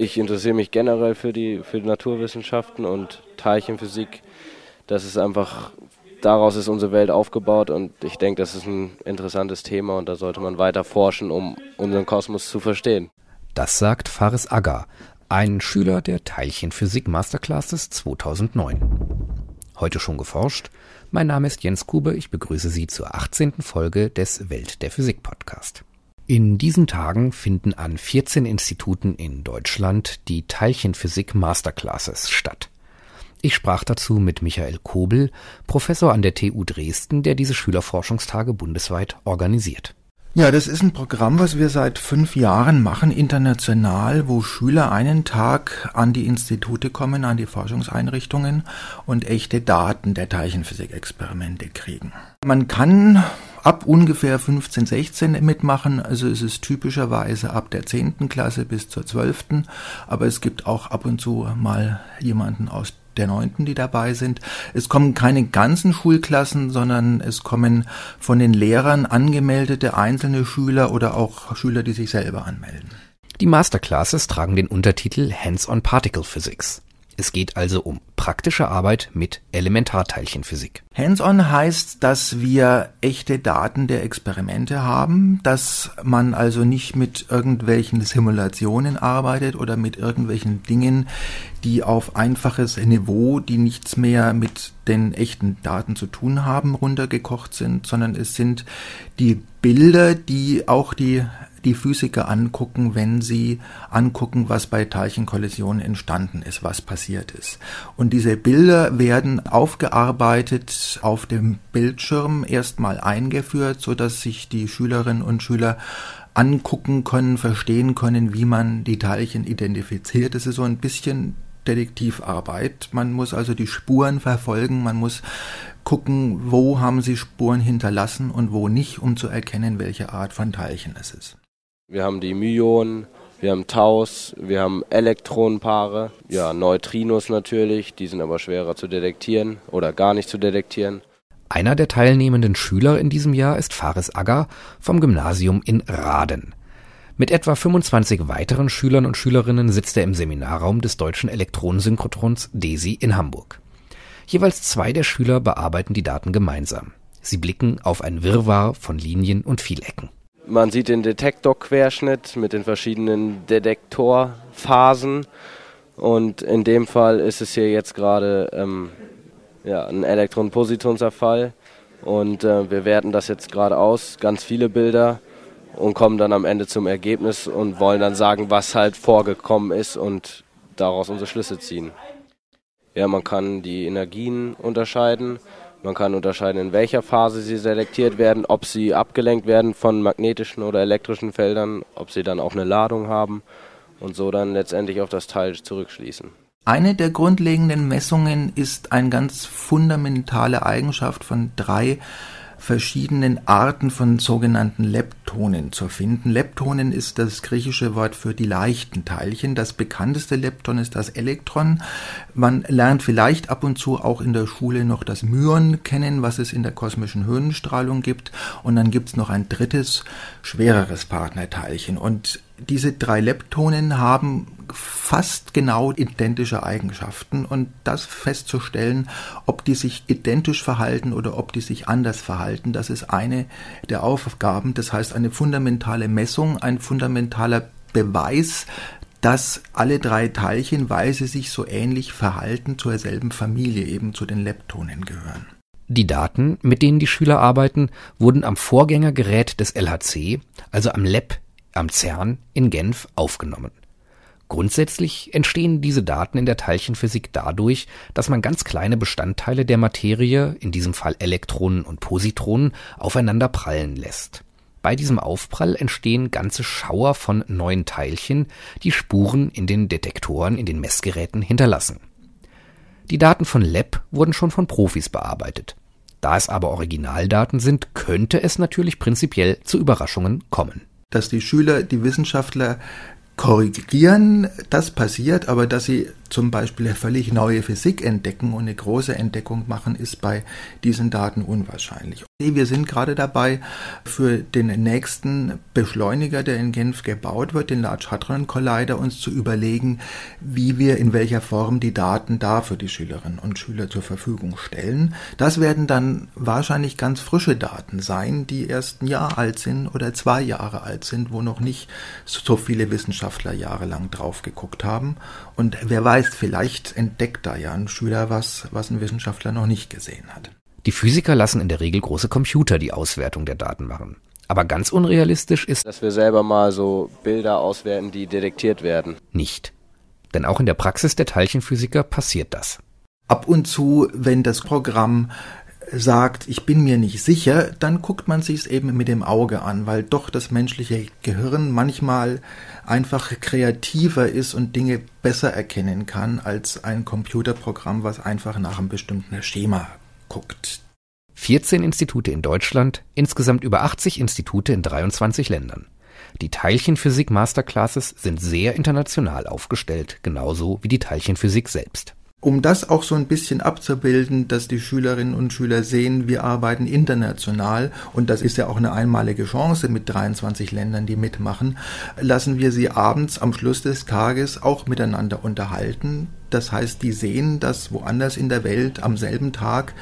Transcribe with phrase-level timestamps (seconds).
[0.00, 4.22] Ich interessiere mich generell für die, für die Naturwissenschaften und Teilchenphysik.
[4.86, 5.72] Das ist einfach,
[6.22, 10.14] daraus ist unsere Welt aufgebaut und ich denke, das ist ein interessantes Thema und da
[10.14, 13.10] sollte man weiter forschen, um unseren Kosmos zu verstehen.
[13.54, 14.86] Das sagt Faris Aggar,
[15.28, 18.80] ein Schüler der Teilchenphysik Masterclasses 2009.
[19.80, 20.70] Heute schon geforscht?
[21.10, 23.54] Mein Name ist Jens Kube, ich begrüße Sie zur 18.
[23.62, 25.82] Folge des Welt der Physik Podcast.
[26.30, 32.68] In diesen Tagen finden an 14 Instituten in Deutschland die Teilchenphysik Masterclasses statt.
[33.40, 35.30] Ich sprach dazu mit Michael Kobel,
[35.66, 39.94] Professor an der TU Dresden, der diese Schülerforschungstage bundesweit organisiert.
[40.38, 45.24] Ja, das ist ein Programm, was wir seit fünf Jahren machen, international, wo Schüler einen
[45.24, 48.62] Tag an die Institute kommen, an die Forschungseinrichtungen
[49.04, 52.12] und echte Daten der Teilchenphysik-Experimente kriegen.
[52.46, 53.24] Man kann
[53.64, 55.98] ab ungefähr 15, 16 mitmachen.
[55.98, 58.28] Also es ist typischerweise ab der 10.
[58.28, 59.64] Klasse bis zur 12.
[60.06, 64.40] Aber es gibt auch ab und zu mal jemanden aus der 9., die dabei sind.
[64.74, 67.86] Es kommen keine ganzen Schulklassen, sondern es kommen
[68.18, 72.90] von den Lehrern angemeldete einzelne Schüler oder auch Schüler, die sich selber anmelden.
[73.40, 76.82] Die Masterclasses tragen den Untertitel Hands-on Particle Physics.
[77.20, 80.84] Es geht also um praktische Arbeit mit Elementarteilchenphysik.
[80.94, 88.02] Hands-on heißt, dass wir echte Daten der Experimente haben, dass man also nicht mit irgendwelchen
[88.02, 91.08] Simulationen arbeitet oder mit irgendwelchen Dingen,
[91.64, 97.52] die auf einfaches Niveau, die nichts mehr mit den echten Daten zu tun haben, runtergekocht
[97.52, 98.64] sind, sondern es sind
[99.18, 101.24] die Bilder, die auch die
[101.64, 107.58] die Physiker angucken, wenn sie angucken, was bei Teilchenkollisionen entstanden ist, was passiert ist.
[107.96, 115.22] Und diese Bilder werden aufgearbeitet auf dem Bildschirm erstmal eingeführt, so dass sich die Schülerinnen
[115.22, 115.78] und Schüler
[116.34, 120.34] angucken können, verstehen können, wie man die Teilchen identifiziert.
[120.34, 121.34] Das ist so ein bisschen
[121.66, 122.88] Detektivarbeit.
[122.92, 125.22] Man muss also die Spuren verfolgen, man muss
[125.84, 130.52] gucken, wo haben sie Spuren hinterlassen und wo nicht, um zu erkennen, welche Art von
[130.52, 131.36] Teilchen es ist.
[131.90, 133.06] Wir haben die Myonen,
[133.40, 139.56] wir haben Taus, wir haben Elektronenpaare, ja, Neutrinos natürlich, die sind aber schwerer zu detektieren
[139.68, 141.00] oder gar nicht zu detektieren.
[141.48, 146.54] Einer der teilnehmenden Schüler in diesem Jahr ist Faris Agger vom Gymnasium in Raden.
[147.16, 152.98] Mit etwa 25 weiteren Schülern und Schülerinnen sitzt er im Seminarraum des Deutschen Elektronensynchrotrons DESI
[153.00, 153.62] in Hamburg.
[154.26, 156.92] Jeweils zwei der Schüler bearbeiten die Daten gemeinsam.
[157.22, 160.10] Sie blicken auf ein Wirrwarr von Linien und Vielecken.
[160.50, 165.26] Man sieht den Detektorquerschnitt mit den verschiedenen Detektorphasen.
[165.94, 168.90] Und in dem Fall ist es hier jetzt gerade ähm,
[169.64, 171.52] ja, ein Elektron-Positrons-Zerfall.
[172.00, 175.20] Und äh, wir werten das jetzt gerade aus, ganz viele Bilder
[175.76, 179.98] und kommen dann am Ende zum Ergebnis und wollen dann sagen, was halt vorgekommen ist
[179.98, 180.44] und
[180.76, 181.90] daraus unsere Schlüsse ziehen.
[182.94, 185.40] Ja, man kann die Energien unterscheiden
[185.82, 190.62] man kann unterscheiden, in welcher Phase sie selektiert werden, ob sie abgelenkt werden von magnetischen
[190.62, 193.42] oder elektrischen Feldern, ob sie dann auch eine Ladung haben
[194.00, 196.30] und so dann letztendlich auf das Teil zurückschließen.
[196.64, 201.98] Eine der grundlegenden Messungen ist eine ganz fundamentale Eigenschaft von drei
[202.68, 206.28] verschiedenen Arten von sogenannten Leptonen zu finden.
[206.28, 209.54] Leptonen ist das griechische Wort für die leichten Teilchen.
[209.54, 211.82] Das bekannteste Lepton ist das Elektron.
[212.34, 216.38] Man lernt vielleicht ab und zu auch in der Schule noch das Myon kennen, was
[216.38, 218.32] es in der kosmischen Höhenstrahlung gibt.
[218.62, 220.04] Und dann gibt es noch ein drittes,
[220.42, 221.96] schwereres Partnerteilchen.
[221.96, 229.08] Und diese drei Leptonen haben fast genau identische Eigenschaften und das festzustellen,
[229.46, 233.46] ob die sich identisch verhalten oder ob die sich anders verhalten, das ist eine
[233.88, 234.74] der Aufgaben.
[234.74, 238.66] Das heißt, eine fundamentale Messung, ein fundamentaler Beweis,
[239.20, 244.26] dass alle drei Teilchen, weil sie sich so ähnlich verhalten, zur selben Familie, eben zu
[244.26, 245.46] den Leptonen gehören.
[245.88, 247.88] Die Daten, mit denen die Schüler arbeiten,
[248.18, 250.40] wurden am Vorgängergerät des LHC,
[250.70, 251.38] also am LEP
[251.78, 253.70] am CERN in Genf aufgenommen.
[254.48, 260.56] Grundsätzlich entstehen diese Daten in der Teilchenphysik dadurch, dass man ganz kleine Bestandteile der Materie,
[260.60, 264.42] in diesem Fall Elektronen und Positronen, aufeinander prallen lässt.
[264.80, 268.46] Bei diesem Aufprall entstehen ganze Schauer von neuen Teilchen,
[268.82, 272.00] die Spuren in den Detektoren, in den Messgeräten hinterlassen.
[273.10, 275.76] Die Daten von LEP wurden schon von Profis bearbeitet.
[276.20, 281.82] Da es aber Originaldaten sind, könnte es natürlich prinzipiell zu Überraschungen kommen dass die Schüler,
[281.82, 282.78] die Wissenschaftler
[283.36, 288.74] korrigieren, das passiert, aber dass sie zum Beispiel eine völlig neue Physik entdecken und eine
[288.74, 290.44] große Entdeckung machen, ist bei
[290.84, 292.24] diesen Daten unwahrscheinlich.
[292.40, 293.60] Wir sind gerade dabei,
[294.04, 299.30] für den nächsten Beschleuniger, der in Genf gebaut wird, den Large Hadron Collider, uns zu
[299.30, 299.98] überlegen,
[300.40, 304.56] wie wir in welcher Form die Daten da für die Schülerinnen und Schüler zur Verfügung
[304.56, 305.14] stellen.
[305.36, 310.14] Das werden dann wahrscheinlich ganz frische Daten sein, die erst ein Jahr alt sind oder
[310.14, 311.88] zwei Jahre alt sind, wo noch nicht
[312.24, 315.16] so viele Wissenschaftler jahrelang drauf geguckt haben.
[315.56, 319.90] Und wer weiß, vielleicht entdeckt da ja ein Schüler was, was ein Wissenschaftler noch nicht
[319.90, 320.50] gesehen hat.
[320.86, 324.16] Die Physiker lassen in der Regel große Computer die Auswertung der Daten machen.
[324.48, 329.16] Aber ganz unrealistisch ist, dass wir selber mal so Bilder auswerten, die detektiert werden.
[329.32, 329.74] Nicht.
[330.32, 332.78] Denn auch in der Praxis der Teilchenphysiker passiert das.
[333.28, 335.30] Ab und zu, wenn das Programm
[335.92, 339.62] sagt, ich bin mir nicht sicher, dann guckt man sich es eben mit dem Auge
[339.62, 342.40] an, weil doch das menschliche Gehirn manchmal
[342.86, 348.88] einfach kreativer ist und Dinge besser erkennen kann als ein Computerprogramm, was einfach nach einem
[348.88, 349.88] bestimmten Schema
[350.28, 350.80] guckt.
[351.34, 355.86] 14 Institute in Deutschland, insgesamt über 80 Institute in 23 Ländern.
[356.42, 362.14] Die Teilchenphysik Masterclasses sind sehr international aufgestellt, genauso wie die Teilchenphysik selbst.
[362.40, 366.86] Um das auch so ein bisschen abzubilden, dass die Schülerinnen und Schüler sehen, wir arbeiten
[366.86, 371.78] international und das ist ja auch eine einmalige Chance mit 23 Ländern, die mitmachen,
[372.20, 376.28] lassen wir sie abends am Schluss des Tages auch miteinander unterhalten.
[376.48, 379.94] Das heißt, die sehen, dass woanders in der Welt am selben Tag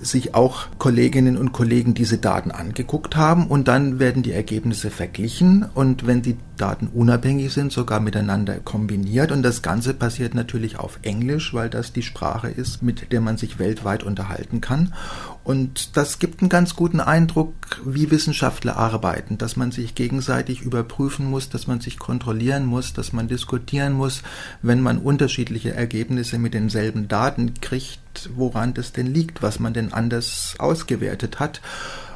[0.00, 5.66] sich auch Kolleginnen und Kollegen diese Daten angeguckt haben und dann werden die Ergebnisse verglichen
[5.74, 9.32] und wenn die Daten unabhängig sind, sogar miteinander kombiniert.
[9.32, 13.36] Und das Ganze passiert natürlich auf Englisch, weil das die Sprache ist, mit der man
[13.36, 14.94] sich weltweit unterhalten kann.
[15.42, 17.54] Und das gibt einen ganz guten Eindruck,
[17.84, 23.12] wie Wissenschaftler arbeiten, dass man sich gegenseitig überprüfen muss, dass man sich kontrollieren muss, dass
[23.12, 24.22] man diskutieren muss,
[24.62, 29.92] wenn man unterschiedliche Ergebnisse mit denselben Daten kriegt, woran das denn liegt, was man denn
[29.92, 31.60] anders ausgewertet hat.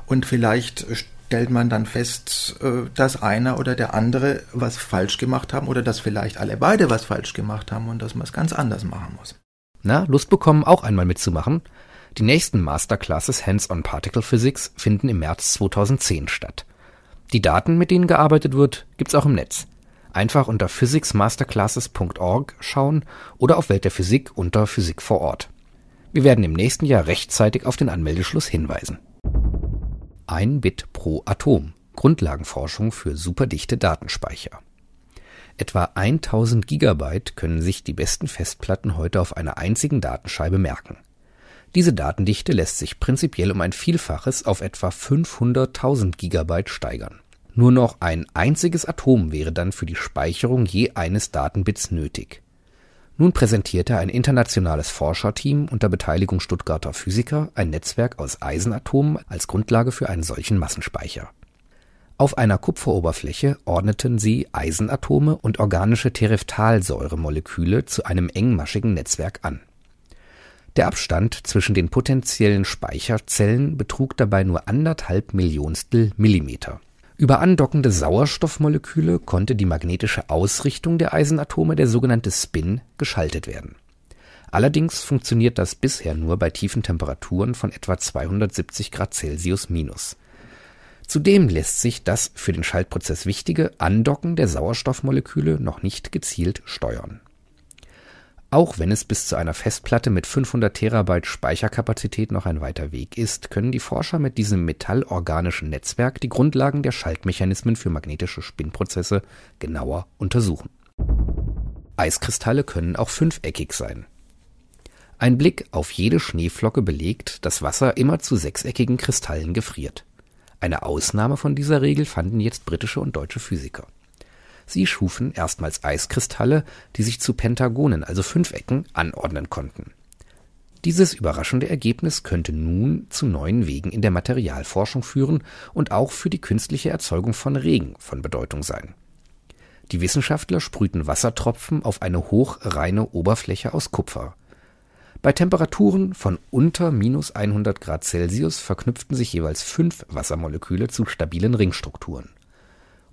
[0.07, 0.87] Und vielleicht
[1.29, 5.83] stellt man dann fest, äh, dass einer oder der andere was falsch gemacht haben oder
[5.83, 9.15] dass vielleicht alle beide was falsch gemacht haben und dass man es ganz anders machen
[9.19, 9.35] muss.
[9.83, 11.61] Na, Lust bekommen, auch einmal mitzumachen?
[12.17, 16.65] Die nächsten Masterclasses Hands-on Particle Physics finden im März 2010 statt.
[17.35, 19.67] Die Daten, mit denen gearbeitet wird, gibt's auch im Netz.
[20.15, 23.05] Einfach unter physicsmasterclasses.org schauen
[23.37, 25.51] oder auf Welt der Physik unter Physik vor Ort.
[26.15, 28.99] Wir werden im nächsten Jahr rechtzeitig auf den Anmeldeschluss hinweisen.
[30.31, 31.73] Ein Bit pro Atom.
[31.97, 34.61] Grundlagenforschung für superdichte Datenspeicher.
[35.57, 40.99] Etwa 1000 Gigabyte können sich die besten Festplatten heute auf einer einzigen Datenscheibe merken.
[41.75, 47.21] Diese Datendichte lässt sich prinzipiell um ein Vielfaches auf etwa 500.000 Gigabyte steigern.
[47.55, 52.43] Nur noch ein einziges Atom wäre dann für die Speicherung je eines Datenbits nötig.
[53.19, 59.93] Nun präsentierte ein internationales Forscherteam unter Beteiligung Stuttgarter Physiker ein Netzwerk aus Eisenatomen als Grundlage
[59.93, 61.29] für einen solchen Massenspeicher.
[62.17, 69.61] Auf einer Kupferoberfläche ordneten sie Eisenatome und organische Tereftalsäuremoleküle zu einem engmaschigen Netzwerk an
[70.79, 76.81] der Abstand zwischen den potenziellen Speicherzellen betrug dabei nur anderthalb Millionstel Millimeter.
[77.21, 83.75] Über andockende Sauerstoffmoleküle konnte die magnetische Ausrichtung der Eisenatome, der sogenannte Spin, geschaltet werden.
[84.53, 90.17] Allerdings funktioniert das bisher nur bei tiefen Temperaturen von etwa 270 Grad Celsius minus.
[91.09, 97.21] Zudem lässt sich das für den Schaltprozess wichtige Andocken der Sauerstoffmoleküle noch nicht gezielt steuern
[98.51, 103.19] auch wenn es bis zu einer Festplatte mit 500 Terabyte Speicherkapazität noch ein weiter Weg
[103.19, 109.21] ist, können die Forscher mit diesem metallorganischen Netzwerk die Grundlagen der Schaltmechanismen für magnetische Spinnprozesse
[109.59, 110.71] genauer untersuchen.
[111.99, 114.07] Eiskristalle können auch fünfeckig sein.
[115.19, 120.05] Ein Blick auf jede Schneeflocke belegt, dass Wasser immer zu sechseckigen Kristallen gefriert.
[120.61, 123.89] Eine Ausnahme von dieser Regel fanden jetzt britische und deutsche Physiker
[124.69, 126.63] Sie schufen erstmals Eiskristalle,
[126.97, 129.93] die sich zu Pentagonen, also Fünfecken, anordnen konnten.
[130.85, 136.29] Dieses überraschende Ergebnis könnte nun zu neuen Wegen in der Materialforschung führen und auch für
[136.29, 138.95] die künstliche Erzeugung von Regen von Bedeutung sein.
[139.91, 144.37] Die Wissenschaftler sprühten Wassertropfen auf eine hochreine Oberfläche aus Kupfer.
[145.23, 151.55] Bei Temperaturen von unter minus 100 Grad Celsius verknüpften sich jeweils fünf Wassermoleküle zu stabilen
[151.55, 152.29] Ringstrukturen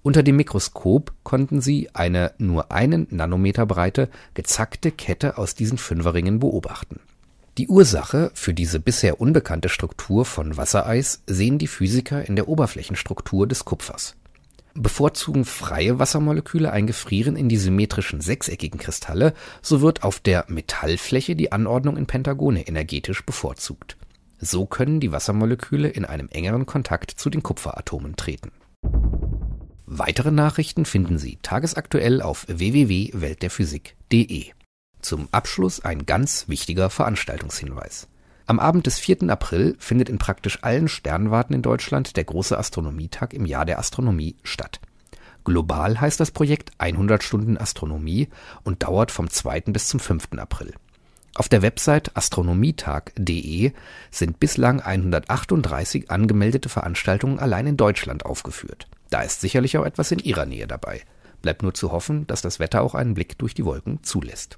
[0.05, 6.37] unter dem Mikroskop konnten sie eine nur einen Nanometer breite, gezackte Kette aus diesen Fünferringen
[6.37, 6.99] beobachten.
[7.57, 13.47] Die Ursache für diese bisher unbekannte Struktur von Wassereis sehen die Physiker in der Oberflächenstruktur
[13.47, 14.15] des Kupfers.
[14.75, 19.33] Bevorzugen freie Wassermoleküle ein Gefrieren in die symmetrischen sechseckigen Kristalle,
[19.63, 23.97] so wird auf der Metallfläche die Anordnung in Pentagone energetisch bevorzugt.
[24.37, 28.51] So können die Wassermoleküle in einem engeren Kontakt zu den Kupferatomen treten.
[29.97, 34.47] Weitere Nachrichten finden Sie tagesaktuell auf www.weltderphysik.de.
[34.99, 38.09] Zum Abschluss ein ganz wichtiger Veranstaltungshinweis.
[38.45, 39.29] Am Abend des 4.
[39.29, 44.35] April findet in praktisch allen Sternwarten in Deutschland der große Astronomietag im Jahr der Astronomie
[44.43, 44.81] statt.
[45.45, 48.27] Global heißt das Projekt 100 Stunden Astronomie
[48.65, 49.61] und dauert vom 2.
[49.61, 50.27] bis zum 5.
[50.35, 50.73] April.
[51.37, 53.73] Auf der Website astronomietag.de
[54.09, 58.87] sind bislang 138 angemeldete Veranstaltungen allein in Deutschland aufgeführt.
[59.09, 61.01] Da ist sicherlich auch etwas in Ihrer Nähe dabei.
[61.41, 64.57] Bleibt nur zu hoffen, dass das Wetter auch einen Blick durch die Wolken zulässt.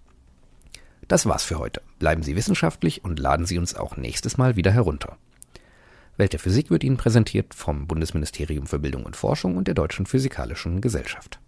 [1.07, 1.81] Das war's für heute.
[1.98, 5.17] Bleiben Sie wissenschaftlich und laden Sie uns auch nächstes Mal wieder herunter.
[6.15, 10.05] Welt der Physik wird Ihnen präsentiert vom Bundesministerium für Bildung und Forschung und der Deutschen
[10.05, 11.39] Physikalischen Gesellschaft.